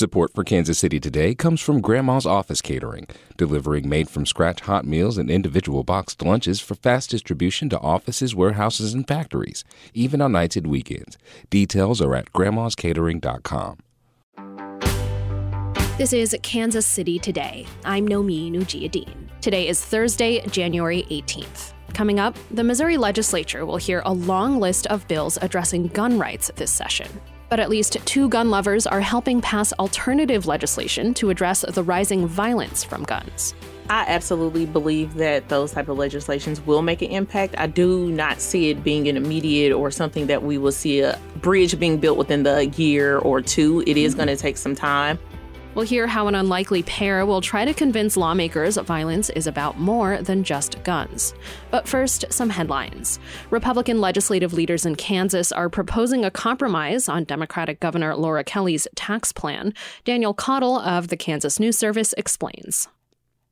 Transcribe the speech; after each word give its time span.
Support 0.00 0.32
for 0.34 0.44
Kansas 0.44 0.78
City 0.78 0.98
Today 0.98 1.34
comes 1.34 1.60
from 1.60 1.82
Grandma's 1.82 2.24
Office 2.24 2.62
Catering, 2.62 3.06
delivering 3.36 3.86
made 3.86 4.08
from 4.08 4.24
scratch 4.24 4.62
hot 4.62 4.86
meals 4.86 5.18
and 5.18 5.30
individual 5.30 5.84
boxed 5.84 6.22
lunches 6.22 6.58
for 6.58 6.74
fast 6.74 7.10
distribution 7.10 7.68
to 7.68 7.78
offices, 7.80 8.34
warehouses, 8.34 8.94
and 8.94 9.06
factories, 9.06 9.62
even 9.92 10.22
on 10.22 10.32
nights 10.32 10.56
and 10.56 10.68
weekends. 10.68 11.18
Details 11.50 12.00
are 12.00 12.14
at 12.14 12.32
grandmascatering.com. 12.32 13.76
This 15.98 16.14
is 16.14 16.34
Kansas 16.42 16.86
City 16.86 17.18
Today. 17.18 17.66
I'm 17.84 18.08
Nomi 18.08 18.50
Ujiyediin. 18.52 19.28
Today 19.42 19.68
is 19.68 19.84
Thursday, 19.84 20.40
January 20.46 21.02
18th. 21.10 21.74
Coming 21.92 22.18
up, 22.18 22.38
the 22.50 22.64
Missouri 22.64 22.96
legislature 22.96 23.66
will 23.66 23.76
hear 23.76 24.00
a 24.06 24.14
long 24.14 24.60
list 24.60 24.86
of 24.86 25.06
bills 25.08 25.36
addressing 25.42 25.88
gun 25.88 26.18
rights 26.18 26.50
this 26.56 26.72
session. 26.72 27.20
But 27.50 27.60
at 27.60 27.68
least 27.68 27.98
two 28.06 28.28
gun 28.28 28.48
lovers 28.48 28.86
are 28.86 29.00
helping 29.00 29.40
pass 29.40 29.72
alternative 29.74 30.46
legislation 30.46 31.12
to 31.14 31.30
address 31.30 31.64
the 31.68 31.82
rising 31.82 32.28
violence 32.28 32.84
from 32.84 33.02
guns. 33.02 33.54
I 33.90 34.04
absolutely 34.06 34.66
believe 34.66 35.14
that 35.14 35.48
those 35.48 35.72
type 35.72 35.88
of 35.88 35.98
legislations 35.98 36.60
will 36.60 36.80
make 36.80 37.02
an 37.02 37.10
impact. 37.10 37.56
I 37.58 37.66
do 37.66 38.12
not 38.12 38.40
see 38.40 38.70
it 38.70 38.84
being 38.84 39.08
an 39.08 39.16
immediate 39.16 39.74
or 39.74 39.90
something 39.90 40.28
that 40.28 40.44
we 40.44 40.58
will 40.58 40.70
see 40.70 41.00
a 41.00 41.18
bridge 41.40 41.76
being 41.76 41.98
built 41.98 42.16
within 42.16 42.44
the 42.44 42.66
year 42.66 43.18
or 43.18 43.42
two. 43.42 43.82
It 43.84 43.96
is 43.96 44.12
mm-hmm. 44.12 44.24
going 44.24 44.36
to 44.36 44.40
take 44.40 44.56
some 44.56 44.76
time. 44.76 45.18
We'll 45.74 45.84
hear 45.84 46.08
how 46.08 46.26
an 46.26 46.34
unlikely 46.34 46.82
pair 46.82 47.24
will 47.24 47.40
try 47.40 47.64
to 47.64 47.72
convince 47.72 48.16
lawmakers 48.16 48.76
violence 48.76 49.30
is 49.30 49.46
about 49.46 49.78
more 49.78 50.20
than 50.20 50.42
just 50.42 50.82
guns. 50.82 51.32
But 51.70 51.86
first, 51.86 52.24
some 52.32 52.50
headlines. 52.50 53.20
Republican 53.50 54.00
legislative 54.00 54.52
leaders 54.52 54.84
in 54.84 54.96
Kansas 54.96 55.52
are 55.52 55.68
proposing 55.68 56.24
a 56.24 56.30
compromise 56.30 57.08
on 57.08 57.22
Democratic 57.24 57.78
Governor 57.78 58.16
Laura 58.16 58.42
Kelly's 58.42 58.88
tax 58.96 59.30
plan. 59.30 59.72
Daniel 60.04 60.34
Caudill 60.34 60.82
of 60.84 61.08
the 61.08 61.16
Kansas 61.16 61.60
News 61.60 61.78
Service 61.78 62.14
explains. 62.18 62.88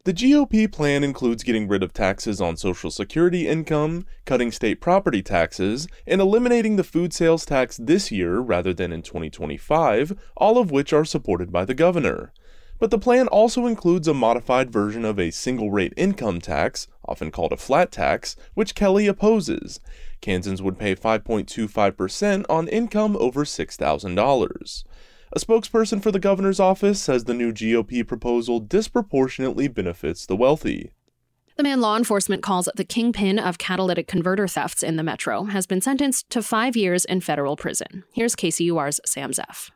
The 0.05 0.15
GOP 0.15 0.71
plan 0.73 1.05
includes 1.05 1.43
getting 1.43 1.69
rid 1.69 1.83
of 1.83 1.93
taxes 1.93 2.41
on 2.41 2.57
Social 2.57 2.91
Security 2.91 3.47
income, 3.47 4.07
cutting 4.25 4.51
state 4.53 4.81
property 4.81 5.23
taxes, 5.23 5.87
and 6.07 6.21
eliminating 6.21 6.77
the 6.77 6.85
food 6.85 7.13
sales 7.13 7.45
tax 7.45 7.77
this 7.77 8.11
year 8.11 8.39
rather 8.39 8.73
than 8.73 8.93
in 8.93 9.03
2025, 9.03 10.17
all 10.37 10.57
of 10.57 10.71
which 10.71 10.93
are 10.93 11.05
supported 11.05 11.53
by 11.53 11.65
the 11.65 11.75
governor. 11.75 12.33
But 12.79 12.91
the 12.91 12.99
plan 12.99 13.27
also 13.27 13.67
includes 13.67 14.07
a 14.07 14.15
modified 14.15 14.71
version 14.71 15.05
of 15.05 15.19
a 15.19 15.33
single 15.33 15.71
rate 15.73 15.93
income 15.97 16.41
tax, 16.41 16.87
often 17.05 17.31
called 17.33 17.53
a 17.53 17.57
flat 17.57 17.91
tax, 17.91 18.37
which 18.55 18.77
Kelly 18.77 19.09
opposes. 19.09 19.81
Kansans 20.21 20.63
would 20.63 20.79
pay 20.79 20.95
5.25% 20.95 22.45
on 22.49 22.69
income 22.69 23.17
over 23.19 23.45
$6,000. 23.45 24.85
A 25.31 25.39
spokesperson 25.39 26.03
for 26.03 26.11
the 26.11 26.19
governor's 26.19 26.59
office 26.59 27.01
says 27.01 27.25
the 27.25 27.35
new 27.35 27.53
GOP 27.53 28.07
proposal 28.07 28.61
disproportionately 28.61 29.69
benefits 29.69 30.25
the 30.25 30.37
wealthy. 30.37 30.93
The 31.57 31.65
man 31.65 31.81
law 31.81 31.97
enforcement 31.97 32.43
calls 32.43 32.69
the 32.77 32.85
kingpin 32.85 33.39
of 33.39 33.59
catalytic 33.59 34.07
converter 34.07 34.49
thefts 34.49 34.83
in 34.83 34.97
the 34.97 35.03
metro 35.03 35.45
has 35.45 35.67
been 35.67 35.81
sentenced 35.81 36.31
to 36.31 36.43
five 36.43 36.77
years 36.77 37.05
in 37.05 37.21
federal 37.21 37.57
prison. 37.57 38.05
Here's 38.13 38.37
KCUR's 38.37 39.01
Sam 39.05 39.33
Zeff. 39.33 39.71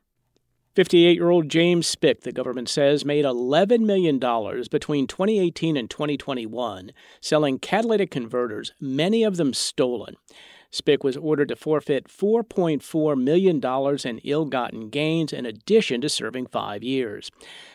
58 0.74 1.14
year 1.16 1.28
old 1.28 1.50
James 1.50 1.86
Spick, 1.86 2.22
the 2.22 2.32
government 2.32 2.70
says, 2.70 3.04
made 3.04 3.26
$11 3.26 3.80
million 3.80 4.18
between 4.70 5.06
2018 5.06 5.76
and 5.76 5.90
2021 5.90 6.92
selling 7.20 7.58
catalytic 7.58 8.10
converters, 8.10 8.72
many 8.80 9.22
of 9.22 9.36
them 9.36 9.52
stolen. 9.52 10.16
Spick 10.72 11.04
was 11.04 11.16
ordered 11.18 11.48
to 11.48 11.56
forfeit 11.56 12.08
$4.4 12.08 13.22
million 13.22 13.60
in 14.04 14.18
ill-gotten 14.24 14.88
gains 14.88 15.32
in 15.32 15.46
addition 15.46 16.00
to 16.00 16.08
serving 16.08 16.46
five 16.46 16.82
years. 16.82 17.30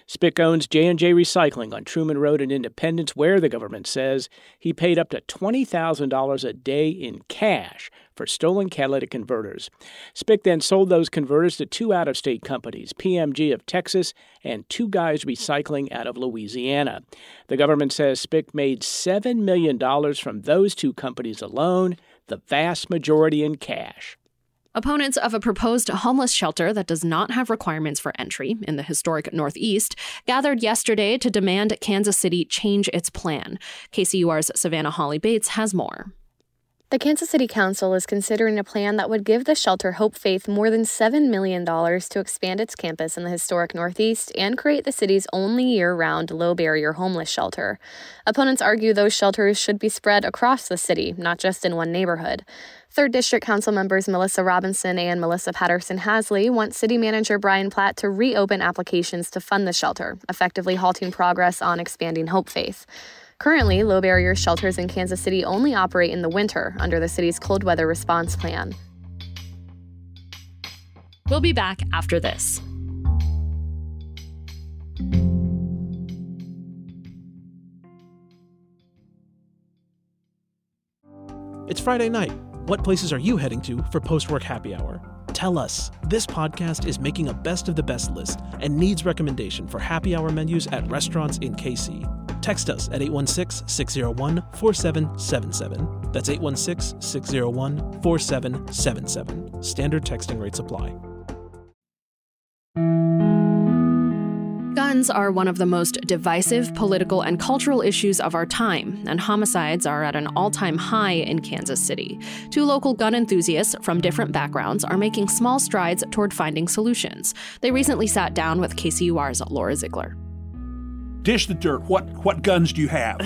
Spick 0.08 0.40
owns 0.40 0.68
J&J 0.68 1.14
Recycling 1.14 1.74
on 1.74 1.84
Truman 1.84 2.18
Road 2.18 2.42
in 2.42 2.50
Independence, 2.50 3.16
where 3.16 3.40
the 3.40 3.50
government 3.50 3.86
says 3.86 4.30
he 4.58 4.74
paid 4.74 4.98
up 4.98 5.10
to 5.12 5.22
$20,000 5.22 6.44
a 6.44 6.54
day 6.54 6.90
in 6.90 7.22
cash 7.28 7.92
for 8.16 8.26
stolen 8.26 8.70
catalytic 8.70 9.12
converters. 9.12 9.70
Spick 10.14 10.44
then 10.44 10.60
sold 10.60 10.90
those 10.90 11.08
converters 11.08 11.56
to 11.58 11.66
two 11.66 11.94
out 11.94 12.08
of 12.08 12.18
state 12.18 12.42
companies, 12.42 12.94
PMG 12.94 13.54
of 13.54 13.66
Texas 13.66 14.14
and 14.44 14.68
Two 14.70 14.90
Guys 14.90 15.24
Recycling 15.24 15.92
out 15.92 16.08
of 16.08 16.18
Louisiana. 16.18 17.02
The 17.48 17.58
government 17.58 17.94
says 17.94 18.20
Spick 18.20 18.56
made 18.56 18.82
$7 18.82 19.38
million 19.38 19.78
from 20.16 20.42
those 20.42 20.74
two 20.74 20.94
companies 20.94 21.42
alone 21.44 21.96
the 22.28 22.42
vast 22.48 22.90
majority 22.90 23.44
in 23.44 23.56
cash. 23.56 24.18
Opponents 24.76 25.18
of 25.18 25.34
a 25.34 25.40
proposed 25.40 25.90
homeless 25.90 26.32
shelter 26.32 26.72
that 26.72 26.86
does 26.86 27.04
not 27.04 27.32
have 27.32 27.50
requirements 27.50 28.00
for 28.00 28.14
entry 28.20 28.58
in 28.68 28.76
the 28.76 28.84
historic 28.84 29.34
Northeast 29.34 29.96
gathered 30.28 30.62
yesterday 30.62 31.18
to 31.18 31.32
demand 31.32 31.76
Kansas 31.82 32.16
City 32.16 32.46
change 32.46 32.88
its 32.94 33.10
plan. 33.10 33.58
KCUR's 33.92 34.52
Savannah 34.56 34.92
Hawley-Bates 34.92 35.48
has 35.50 35.74
more. 35.74 36.14
The 36.90 37.00
Kansas 37.00 37.30
City 37.30 37.48
Council 37.48 37.94
is 37.96 38.06
considering 38.06 38.58
a 38.58 38.64
plan 38.64 38.96
that 38.96 39.10
would 39.10 39.26
give 39.26 39.44
the 39.44 39.56
shelter 39.56 39.92
Hope 39.94 40.16
Faith 40.16 40.48
more 40.48 40.70
than 40.70 40.84
$7 40.84 41.28
million 41.28 41.66
to 41.66 42.20
expand 42.22 42.62
its 42.62 42.76
campus 42.76 43.18
in 43.18 43.26
the 43.26 43.30
historic 43.30 43.76
Northeast 43.76 44.32
and 44.38 44.58
create 44.58 44.86
the 44.86 44.94
city's 44.94 45.28
only 45.34 45.66
year 45.66 45.94
round 45.94 46.32
low 46.32 46.56
barrier 46.56 46.94
homeless 46.94 47.30
shelter. 47.30 47.78
Opponents 48.26 48.62
argue 48.62 48.94
those 48.94 49.14
shelters 49.14 49.60
should 49.60 49.80
be 49.80 49.90
spread 49.90 50.24
across 50.24 50.70
the 50.70 50.78
city, 50.78 51.14
not 51.18 51.40
just 51.40 51.66
in 51.66 51.76
one 51.76 51.92
neighborhood. 51.92 52.46
Third 52.90 53.12
District 53.12 53.46
Council 53.46 53.74
members 53.74 54.08
Melissa 54.08 54.42
Robinson 54.42 54.98
and 54.98 55.20
Melissa 55.20 55.52
Patterson 55.52 56.00
Hazley 56.00 56.50
want 56.50 56.74
City 56.74 56.98
Manager 56.98 57.38
Brian 57.38 57.70
Platt 57.70 57.98
to 57.98 58.10
reopen 58.10 58.62
applications 58.62 59.30
to 59.32 59.42
fund 59.42 59.68
the 59.68 59.74
shelter, 59.74 60.18
effectively 60.30 60.76
halting 60.76 61.12
progress 61.12 61.62
on 61.62 61.82
expanding 61.82 62.28
Hope 62.28 62.48
Faith. 62.48 62.86
Currently, 63.40 63.84
low 63.84 64.02
barrier 64.02 64.34
shelters 64.34 64.80
in 64.80 64.88
Kansas 64.88 65.22
City 65.22 65.46
only 65.46 65.76
operate 65.76 66.12
in 66.12 66.24
the 66.24 66.30
winter 66.30 66.76
under 66.80 67.00
the 67.00 67.08
city's 67.08 67.38
cold 67.38 67.64
weather 67.64 67.86
response 67.86 68.36
plan. 68.36 68.74
We'll 71.30 71.42
be 71.42 71.54
back 71.54 71.82
after 71.94 72.20
this. 72.20 72.62
It's 81.68 81.82
Friday 81.82 82.10
night. 82.10 82.32
What 82.66 82.84
places 82.84 83.14
are 83.14 83.20
you 83.20 83.38
heading 83.38 83.62
to 83.62 83.84
for 83.92 84.00
post 84.00 84.32
work 84.32 84.42
happy 84.42 84.74
hour? 84.74 85.00
Tell 85.34 85.60
us. 85.60 85.92
This 86.08 86.26
podcast 86.26 86.88
is 86.88 87.00
making 87.00 87.28
a 87.28 87.34
best 87.34 87.68
of 87.68 87.76
the 87.76 87.84
best 87.84 88.10
list 88.12 88.40
and 88.62 88.76
needs 88.76 89.06
recommendation 89.06 89.68
for 89.68 89.78
happy 89.78 90.16
hour 90.16 90.32
menus 90.32 90.66
at 90.68 90.90
restaurants 90.90 91.38
in 91.40 91.54
KC. 91.54 92.17
Text 92.48 92.70
us 92.70 92.88
at 92.94 93.02
816 93.02 93.68
601 93.68 94.42
4777. 94.54 96.12
That's 96.14 96.30
816 96.30 97.02
601 97.02 98.02
4777. 98.02 99.62
Standard 99.62 100.06
texting 100.06 100.40
rates 100.40 100.60
apply. 100.60 100.96
Guns 104.76 105.10
are 105.10 105.30
one 105.30 105.50
of 105.50 105.58
the 105.58 105.66
most 105.66 106.00
divisive 106.08 106.74
political 106.74 107.22
and 107.22 107.38
cultural 107.38 107.82
issues 107.82 108.22
of 108.22 108.34
our 108.34 108.46
time, 108.46 109.04
and 109.08 109.20
homicides 109.20 109.86
are 109.86 110.06
at 110.06 110.16
an 110.16 110.28
all 110.38 110.50
time 110.50 110.78
high 110.78 111.16
in 111.16 111.42
Kansas 111.42 111.86
City. 111.86 112.18
Two 112.50 112.64
local 112.64 112.94
gun 112.94 113.14
enthusiasts 113.14 113.76
from 113.82 114.00
different 114.00 114.32
backgrounds 114.32 114.86
are 114.86 114.98
making 114.98 115.28
small 115.28 115.60
strides 115.60 116.02
toward 116.12 116.34
finding 116.34 116.70
solutions. 116.70 117.36
They 117.60 117.72
recently 117.72 118.08
sat 118.08 118.34
down 118.34 118.62
with 118.62 118.78
KCUR's 118.78 119.42
Laura 119.50 119.76
Ziegler 119.76 120.16
dish 121.28 121.46
the 121.48 121.54
dirt. 121.54 121.82
What 121.82 122.06
what 122.24 122.42
guns 122.42 122.72
do 122.72 122.82
you 122.82 122.88
have? 122.88 123.20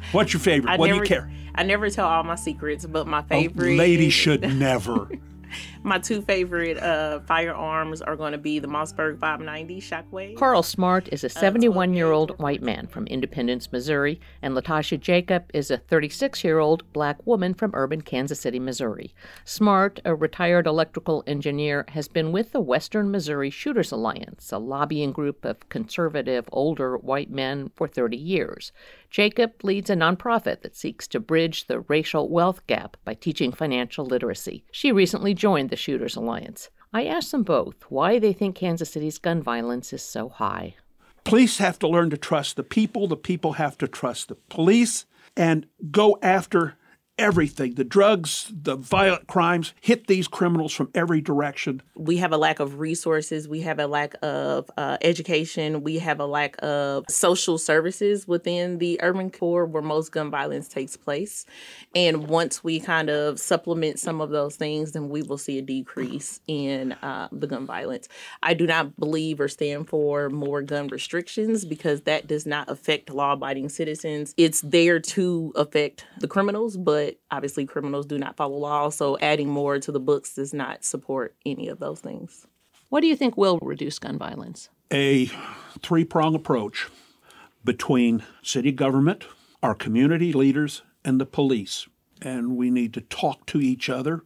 What's 0.12 0.32
your 0.32 0.40
favorite? 0.40 0.72
I 0.72 0.76
what 0.78 0.86
never, 0.86 1.04
do 1.04 1.04
you 1.04 1.08
care? 1.08 1.30
I 1.54 1.62
never 1.62 1.90
tell 1.90 2.08
all 2.08 2.22
my 2.22 2.36
secrets, 2.36 2.86
but 2.86 3.06
my 3.06 3.18
oh, 3.18 3.22
favorite. 3.28 3.74
A 3.74 3.76
lady 3.76 4.08
should 4.22 4.40
never. 4.40 5.08
My 5.84 5.98
two 5.98 6.22
favorite 6.22 6.78
uh, 6.78 7.20
firearms 7.20 8.02
are 8.02 8.14
going 8.14 8.30
to 8.32 8.38
be 8.38 8.60
the 8.60 8.68
Mossberg 8.68 9.18
590 9.18 9.80
Shockwave. 9.80 10.36
Carl 10.36 10.62
Smart 10.62 11.08
is 11.10 11.24
a 11.24 11.28
71 11.28 11.94
year 11.94 12.12
old 12.12 12.38
white 12.38 12.62
man 12.62 12.86
from 12.86 13.08
Independence, 13.08 13.72
Missouri, 13.72 14.20
and 14.42 14.54
LaTasha 14.54 15.00
Jacob 15.00 15.50
is 15.52 15.72
a 15.72 15.78
36 15.78 16.44
year 16.44 16.60
old 16.60 16.90
black 16.92 17.26
woman 17.26 17.52
from 17.52 17.72
urban 17.74 18.00
Kansas 18.00 18.38
City, 18.38 18.60
Missouri. 18.60 19.12
Smart, 19.44 19.98
a 20.04 20.14
retired 20.14 20.68
electrical 20.68 21.24
engineer, 21.26 21.84
has 21.88 22.06
been 22.06 22.30
with 22.30 22.52
the 22.52 22.60
Western 22.60 23.10
Missouri 23.10 23.50
Shooters 23.50 23.90
Alliance, 23.90 24.52
a 24.52 24.58
lobbying 24.58 25.10
group 25.10 25.44
of 25.44 25.68
conservative 25.68 26.48
older 26.52 26.96
white 26.96 27.30
men, 27.30 27.72
for 27.74 27.88
30 27.88 28.16
years. 28.16 28.70
Jacob 29.10 29.52
leads 29.64 29.90
a 29.90 29.94
nonprofit 29.96 30.62
that 30.62 30.76
seeks 30.76 31.08
to 31.08 31.18
bridge 31.18 31.66
the 31.66 31.80
racial 31.80 32.28
wealth 32.28 32.64
gap 32.66 32.96
by 33.04 33.14
teaching 33.14 33.52
financial 33.52 34.06
literacy. 34.06 34.64
She 34.70 34.92
recently 34.92 35.34
joined 35.34 35.71
the 35.72 35.76
Shooters 35.76 36.16
Alliance. 36.16 36.68
I 36.92 37.06
asked 37.06 37.32
them 37.32 37.44
both 37.44 37.76
why 37.88 38.18
they 38.18 38.34
think 38.34 38.54
Kansas 38.54 38.90
City's 38.90 39.16
gun 39.16 39.42
violence 39.42 39.94
is 39.94 40.02
so 40.02 40.28
high. 40.28 40.76
Police 41.24 41.56
have 41.56 41.78
to 41.78 41.88
learn 41.88 42.10
to 42.10 42.18
trust 42.18 42.56
the 42.56 42.62
people, 42.62 43.08
the 43.08 43.16
people 43.16 43.54
have 43.54 43.78
to 43.78 43.88
trust 43.88 44.28
the 44.28 44.34
police, 44.34 45.06
and 45.34 45.66
go 45.90 46.18
after 46.20 46.76
everything 47.18 47.74
the 47.74 47.84
drugs, 47.84 48.50
the 48.52 48.74
violent 48.74 49.26
crimes 49.26 49.74
hit 49.80 50.06
these 50.06 50.26
criminals 50.26 50.72
from 50.72 50.90
every 50.94 51.20
direction. 51.20 51.82
We 51.94 52.16
have 52.18 52.32
a 52.32 52.36
lack 52.36 52.58
of 52.58 52.80
resources. 52.80 53.46
We 53.46 53.60
have 53.60 53.78
a 53.78 53.86
lack 53.86 54.14
of 54.22 54.70
uh, 54.76 54.96
education. 55.02 55.82
We 55.82 55.98
have 55.98 56.20
a 56.20 56.26
lack 56.26 56.56
of 56.62 57.04
social 57.08 57.58
services 57.58 58.26
within 58.26 58.78
the 58.78 58.98
urban 59.02 59.30
core 59.30 59.66
where 59.66 59.82
most 59.82 60.12
gun 60.12 60.30
violence 60.30 60.68
takes 60.68 60.96
place. 60.96 61.44
And 61.94 62.28
once 62.28 62.64
we 62.64 62.80
kind 62.80 63.10
of 63.10 63.38
supplement 63.38 63.98
some 63.98 64.20
of 64.20 64.30
those 64.30 64.56
things, 64.56 64.92
then 64.92 65.08
we 65.08 65.22
will 65.22 65.38
see 65.38 65.58
a 65.58 65.62
decrease 65.62 66.40
in 66.46 66.92
uh, 66.92 67.28
the 67.30 67.46
gun 67.46 67.66
violence. 67.66 68.08
I 68.42 68.54
do 68.54 68.66
not 68.66 68.98
believe 68.98 69.38
or 69.40 69.48
stand 69.48 69.88
for 69.88 70.30
more 70.30 70.62
gun 70.62 70.88
restrictions 70.88 71.64
because 71.64 72.02
that 72.02 72.26
does 72.26 72.46
not 72.46 72.70
affect 72.70 73.10
law 73.10 73.32
abiding 73.32 73.68
citizens. 73.68 74.34
It's 74.36 74.62
there 74.62 74.98
to 75.00 75.52
affect 75.56 76.06
the 76.18 76.28
criminals, 76.28 76.76
but 76.76 77.01
but 77.02 77.16
obviously 77.32 77.66
criminals 77.66 78.06
do 78.06 78.16
not 78.16 78.36
follow 78.36 78.56
law. 78.56 78.88
So 78.88 79.18
adding 79.18 79.48
more 79.48 79.80
to 79.80 79.90
the 79.90 79.98
books 79.98 80.34
does 80.34 80.54
not 80.54 80.84
support 80.84 81.34
any 81.44 81.68
of 81.68 81.80
those 81.80 81.98
things. 81.98 82.46
What 82.90 83.00
do 83.00 83.08
you 83.08 83.16
think 83.16 83.36
will 83.36 83.58
reduce 83.60 83.98
gun 83.98 84.18
violence? 84.18 84.68
A 84.92 85.28
three 85.82 86.04
prong 86.04 86.36
approach 86.36 86.88
between 87.64 88.22
city 88.42 88.70
government, 88.70 89.24
our 89.62 89.74
community 89.74 90.32
leaders, 90.32 90.82
and 91.04 91.20
the 91.20 91.26
police. 91.26 91.88
And 92.20 92.56
we 92.56 92.70
need 92.70 92.94
to 92.94 93.00
talk 93.00 93.46
to 93.46 93.60
each 93.60 93.88
other. 93.88 94.22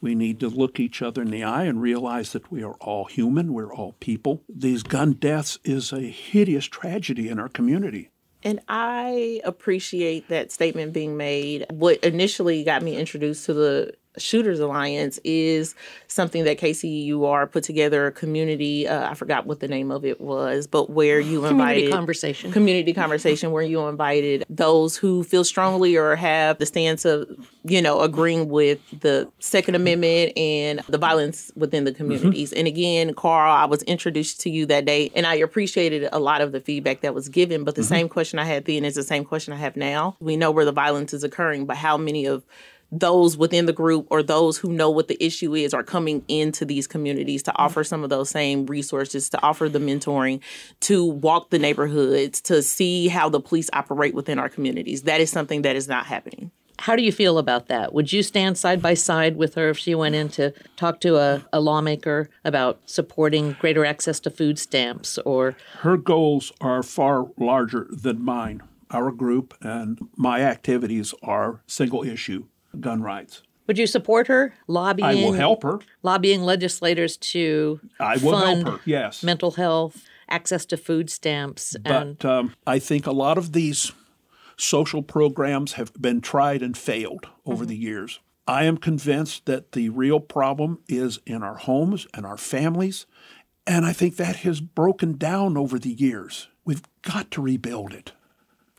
We 0.00 0.14
need 0.14 0.40
to 0.40 0.48
look 0.48 0.80
each 0.80 1.02
other 1.02 1.20
in 1.20 1.30
the 1.30 1.44
eye 1.44 1.64
and 1.64 1.82
realize 1.82 2.32
that 2.32 2.50
we 2.50 2.62
are 2.62 2.76
all 2.80 3.04
human, 3.04 3.52
we're 3.52 3.74
all 3.74 3.92
people. 4.00 4.42
These 4.48 4.82
gun 4.82 5.12
deaths 5.12 5.58
is 5.62 5.92
a 5.92 6.00
hideous 6.00 6.66
tragedy 6.66 7.28
in 7.28 7.38
our 7.38 7.48
community. 7.50 8.10
And 8.44 8.60
I 8.68 9.40
appreciate 9.44 10.28
that 10.28 10.52
statement 10.52 10.92
being 10.92 11.16
made. 11.16 11.66
What 11.70 11.98
initially 12.04 12.62
got 12.62 12.82
me 12.82 12.96
introduced 12.96 13.46
to 13.46 13.54
the 13.54 13.94
Shooters 14.16 14.60
Alliance 14.60 15.18
is 15.24 15.74
something 16.06 16.44
that 16.44 16.58
KCUR 16.58 17.50
put 17.50 17.64
together 17.64 18.06
a 18.06 18.12
community. 18.12 18.86
Uh, 18.86 19.10
I 19.10 19.14
forgot 19.14 19.46
what 19.46 19.60
the 19.60 19.68
name 19.68 19.90
of 19.90 20.04
it 20.04 20.20
was, 20.20 20.66
but 20.66 20.90
where 20.90 21.18
you 21.18 21.44
invited 21.44 21.56
community 21.56 21.90
conversation, 21.90 22.52
community 22.52 22.92
conversation, 22.92 23.50
where 23.50 23.62
you 23.62 23.86
invited 23.88 24.44
those 24.48 24.96
who 24.96 25.24
feel 25.24 25.44
strongly 25.44 25.96
or 25.96 26.14
have 26.16 26.58
the 26.58 26.66
stance 26.66 27.04
of 27.04 27.28
you 27.64 27.82
know 27.82 28.00
agreeing 28.00 28.48
with 28.48 28.78
the 29.00 29.28
Second 29.40 29.74
Amendment 29.74 30.36
and 30.36 30.80
the 30.88 30.98
violence 30.98 31.50
within 31.56 31.84
the 31.84 31.92
communities. 31.92 32.50
Mm-hmm. 32.50 32.58
And 32.58 32.68
again, 32.68 33.14
Carl, 33.14 33.52
I 33.52 33.64
was 33.64 33.82
introduced 33.82 34.40
to 34.42 34.50
you 34.50 34.66
that 34.66 34.84
day, 34.84 35.10
and 35.14 35.26
I 35.26 35.34
appreciated 35.34 36.08
a 36.12 36.18
lot 36.20 36.40
of 36.40 36.52
the 36.52 36.60
feedback 36.60 37.00
that 37.00 37.14
was 37.14 37.28
given. 37.28 37.64
But 37.64 37.74
the 37.74 37.82
mm-hmm. 37.82 37.88
same 37.88 38.08
question 38.08 38.38
I 38.38 38.44
had 38.44 38.64
then 38.64 38.84
is 38.84 38.94
the 38.94 39.02
same 39.02 39.24
question 39.24 39.52
I 39.52 39.56
have 39.56 39.76
now. 39.76 40.16
We 40.20 40.36
know 40.36 40.50
where 40.50 40.64
the 40.64 40.72
violence 40.72 41.12
is 41.12 41.24
occurring, 41.24 41.66
but 41.66 41.76
how 41.76 41.96
many 41.96 42.26
of 42.26 42.44
those 43.00 43.36
within 43.36 43.66
the 43.66 43.72
group 43.72 44.06
or 44.10 44.22
those 44.22 44.58
who 44.58 44.72
know 44.72 44.90
what 44.90 45.08
the 45.08 45.22
issue 45.24 45.54
is 45.54 45.74
are 45.74 45.82
coming 45.82 46.24
into 46.28 46.64
these 46.64 46.86
communities 46.86 47.42
to 47.42 47.56
offer 47.56 47.82
some 47.82 48.04
of 48.04 48.10
those 48.10 48.30
same 48.30 48.66
resources, 48.66 49.28
to 49.30 49.42
offer 49.42 49.68
the 49.68 49.78
mentoring, 49.78 50.40
to 50.80 51.04
walk 51.04 51.50
the 51.50 51.58
neighborhoods, 51.58 52.40
to 52.42 52.62
see 52.62 53.08
how 53.08 53.28
the 53.28 53.40
police 53.40 53.68
operate 53.72 54.14
within 54.14 54.38
our 54.38 54.48
communities. 54.48 55.02
That 55.02 55.20
is 55.20 55.30
something 55.30 55.62
that 55.62 55.76
is 55.76 55.88
not 55.88 56.06
happening. 56.06 56.50
How 56.80 56.96
do 56.96 57.02
you 57.02 57.12
feel 57.12 57.38
about 57.38 57.68
that? 57.68 57.94
Would 57.94 58.12
you 58.12 58.22
stand 58.22 58.58
side 58.58 58.82
by 58.82 58.94
side 58.94 59.36
with 59.36 59.54
her 59.54 59.70
if 59.70 59.78
she 59.78 59.94
went 59.94 60.16
in 60.16 60.28
to 60.30 60.52
talk 60.76 61.00
to 61.00 61.16
a, 61.16 61.44
a 61.52 61.60
lawmaker 61.60 62.28
about 62.44 62.80
supporting 62.86 63.56
greater 63.60 63.84
access 63.84 64.18
to 64.20 64.30
food 64.30 64.58
stamps 64.58 65.18
or 65.18 65.56
her 65.80 65.96
goals 65.96 66.52
are 66.60 66.82
far 66.82 67.28
larger 67.38 67.86
than 67.90 68.24
mine. 68.24 68.62
Our 68.90 69.12
group 69.12 69.54
and 69.60 69.98
my 70.16 70.40
activities 70.40 71.14
are 71.22 71.62
single 71.66 72.02
issue 72.02 72.46
gun 72.80 73.02
rights. 73.02 73.42
Would 73.66 73.78
you 73.78 73.86
support 73.86 74.26
her 74.26 74.54
lobbying? 74.66 75.08
I 75.08 75.14
will 75.14 75.32
help 75.32 75.62
her. 75.62 75.78
Lobbying 76.02 76.42
legislators 76.42 77.16
to 77.16 77.80
I 77.98 78.16
will 78.18 78.32
fund 78.32 78.66
help 78.66 78.80
her. 78.80 78.82
Yes, 78.84 79.22
mental 79.22 79.52
health, 79.52 80.04
access 80.28 80.66
to 80.66 80.76
food 80.76 81.08
stamps, 81.10 81.74
and 81.84 82.18
but 82.18 82.28
um, 82.28 82.54
I 82.66 82.78
think 82.78 83.06
a 83.06 83.12
lot 83.12 83.38
of 83.38 83.52
these 83.52 83.92
social 84.56 85.02
programs 85.02 85.74
have 85.74 85.92
been 85.94 86.20
tried 86.20 86.62
and 86.62 86.76
failed 86.76 87.28
over 87.46 87.64
mm-hmm. 87.64 87.70
the 87.70 87.76
years. 87.76 88.20
I 88.46 88.64
am 88.64 88.76
convinced 88.76 89.46
that 89.46 89.72
the 89.72 89.88
real 89.88 90.20
problem 90.20 90.80
is 90.86 91.18
in 91.24 91.42
our 91.42 91.56
homes 91.56 92.06
and 92.12 92.26
our 92.26 92.36
families, 92.36 93.06
and 93.66 93.86
I 93.86 93.94
think 93.94 94.16
that 94.16 94.36
has 94.36 94.60
broken 94.60 95.16
down 95.16 95.56
over 95.56 95.78
the 95.78 95.92
years. 95.92 96.48
We've 96.64 96.82
got 97.02 97.30
to 97.32 97.42
rebuild 97.42 97.94
it. 97.94 98.12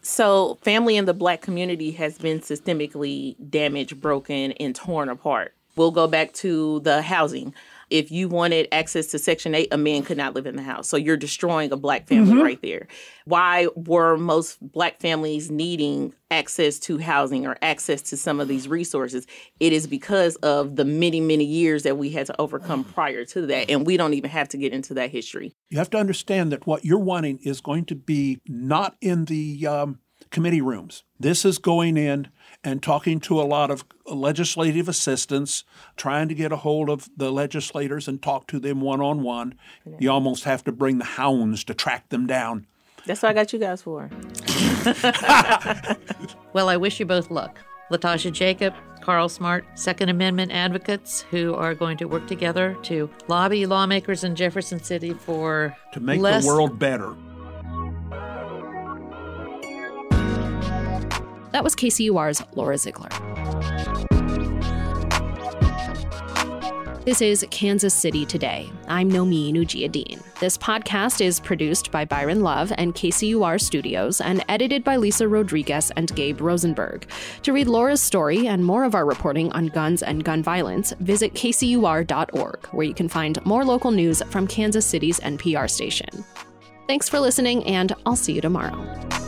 So, 0.08 0.60
family 0.62 0.98
in 0.98 1.06
the 1.06 1.16
black 1.16 1.42
community 1.42 1.90
has 1.94 2.20
been 2.20 2.40
systemically 2.40 3.36
damaged, 3.50 4.00
broken, 4.00 4.52
and 4.52 4.76
torn 4.76 5.10
apart. 5.10 5.56
We'll 5.76 5.90
go 5.90 6.06
back 6.06 6.32
to 6.34 6.80
the 6.82 7.02
housing. 7.02 7.56
If 7.96 8.12
you 8.12 8.28
wanted 8.28 8.68
access 8.74 9.08
to 9.08 9.20
Section 9.20 9.56
8, 9.56 9.70
a 9.72 9.78
man 9.78 10.04
could 10.04 10.18
not 10.18 10.34
live 10.34 10.46
in 10.46 10.58
the 10.58 10.62
house. 10.62 10.90
So 10.90 10.98
you're 10.98 11.16
destroying 11.16 11.72
a 11.72 11.78
black 11.78 12.08
family 12.08 12.34
mm-hmm. 12.34 12.42
right 12.42 12.62
there. 12.62 12.88
Why 13.24 13.70
were 13.74 14.18
most 14.18 14.58
black 14.60 15.00
families 15.00 15.50
needing 15.50 16.14
access 16.30 16.78
to 16.80 16.98
housing 16.98 17.48
or 17.48 17.58
access 17.62 18.02
to 18.02 18.18
some 18.18 18.42
of 18.42 18.50
these 18.50 18.68
resources? 18.68 19.26
It 19.62 19.72
is 19.72 19.88
because 19.88 20.36
of 20.38 20.76
the 20.76 20.84
many, 20.84 21.22
many 21.22 21.46
years 21.46 21.84
that 21.84 21.98
we 21.98 22.10
had 22.10 22.26
to 22.26 22.36
overcome 22.38 22.84
prior 22.84 23.24
to 23.28 23.46
that. 23.48 23.70
And 23.70 23.86
we 23.86 23.96
don't 23.96 24.14
even 24.14 24.30
have 24.30 24.50
to 24.50 24.58
get 24.58 24.74
into 24.74 24.94
that 24.96 25.10
history. 25.10 25.56
You 25.70 25.78
have 25.78 25.90
to 25.92 25.98
understand 25.98 26.52
that 26.52 26.68
what 26.68 26.84
you're 26.84 27.00
wanting 27.00 27.40
is 27.44 27.62
going 27.62 27.86
to 27.86 27.96
be 27.96 28.42
not 28.46 28.98
in 29.00 29.24
the 29.24 29.66
um, 29.68 30.00
committee 30.32 30.62
rooms. 30.62 31.04
This 31.18 31.46
is 31.46 31.60
going 31.60 31.96
in 31.96 32.28
and 32.66 32.82
talking 32.82 33.20
to 33.22 33.40
a 33.40 33.44
lot 33.44 33.70
of 33.70 33.86
legislative 34.06 34.90
assistants, 34.90 35.64
trying 35.96 36.28
to 36.28 36.36
get 36.36 36.52
a 36.52 36.58
hold 36.58 36.90
of 36.90 37.08
the 37.16 37.32
legislators 37.32 38.08
and 38.08 38.22
talk 38.22 38.48
to 38.48 38.60
them 38.60 38.82
one 38.82 39.00
on 39.00 39.22
one. 39.22 39.54
You 40.00 40.10
almost 40.10 40.44
have 40.46 40.64
to 40.66 40.72
bring 40.72 40.98
the 40.98 41.06
hounds 41.06 41.64
to 41.66 41.76
track 41.76 42.10
them 42.10 42.26
down. 42.26 42.66
That's 43.06 43.22
what 43.22 43.30
I 43.30 43.34
got 43.34 43.54
you 43.54 43.60
guys 43.60 43.84
for. 43.84 44.10
well, 46.54 46.70
I 46.70 46.76
wish 46.76 47.00
you 47.00 47.06
both 47.06 47.30
luck. 47.30 47.60
LaTasha 47.92 48.32
Jacob, 48.32 48.74
Carl 49.02 49.30
Smart, 49.30 49.64
Second 49.76 50.10
Amendment 50.10 50.52
advocates 50.52 51.22
who 51.30 51.54
are 51.54 51.76
going 51.76 51.98
to 51.98 52.06
work 52.06 52.26
together 52.26 52.76
to 52.82 53.08
lobby 53.28 53.68
lawmakers 53.68 54.24
in 54.24 54.36
Jefferson 54.36 54.84
City 54.84 55.14
for 55.14 55.78
to 55.94 56.00
make 56.00 56.20
less, 56.20 56.44
the 56.44 56.52
world 56.52 56.80
better. 56.80 57.16
That 61.56 61.64
was 61.64 61.74
KCUR's 61.74 62.44
Laura 62.56 62.78
Ziegler. 62.78 63.08
This 67.06 67.22
is 67.22 67.46
Kansas 67.50 67.94
City 67.94 68.26
Today. 68.26 68.70
I'm 68.90 69.10
Nomi 69.10 69.54
Ujiyediin. 69.54 70.22
This 70.42 70.58
podcast 70.58 71.22
is 71.22 71.40
produced 71.40 71.92
by 71.92 72.04
Byron 72.04 72.42
Love 72.42 72.74
and 72.78 72.94
KCUR 72.94 73.62
Studios 73.62 74.20
and 74.20 74.44
edited 74.50 74.84
by 74.84 74.98
Lisa 74.98 75.30
Rodriguez 75.30 75.94
and 75.96 76.14
Gabe 76.14 76.42
Rosenberg. 76.42 77.08
To 77.44 77.54
read 77.54 77.70
Laura's 77.70 78.02
story 78.02 78.50
and 78.50 78.66
more 78.66 78.84
of 78.84 78.94
our 78.94 79.06
reporting 79.06 79.50
on 79.54 79.68
guns 79.68 80.04
and 80.04 80.26
gun 80.26 80.44
violence, 80.44 80.92
visit 81.00 81.36
kcur.org, 81.36 82.66
where 82.74 82.86
you 82.86 82.94
can 82.94 83.08
find 83.08 83.46
more 83.46 83.64
local 83.64 83.92
news 83.92 84.22
from 84.30 84.46
Kansas 84.46 84.86
City's 84.86 85.22
NPR 85.22 85.70
station. 85.70 86.26
Thanks 86.86 87.08
for 87.08 87.22
listening, 87.22 87.64
and 87.64 87.96
I'll 88.06 88.18
see 88.18 88.34
you 88.34 88.42
tomorrow. 88.42 89.25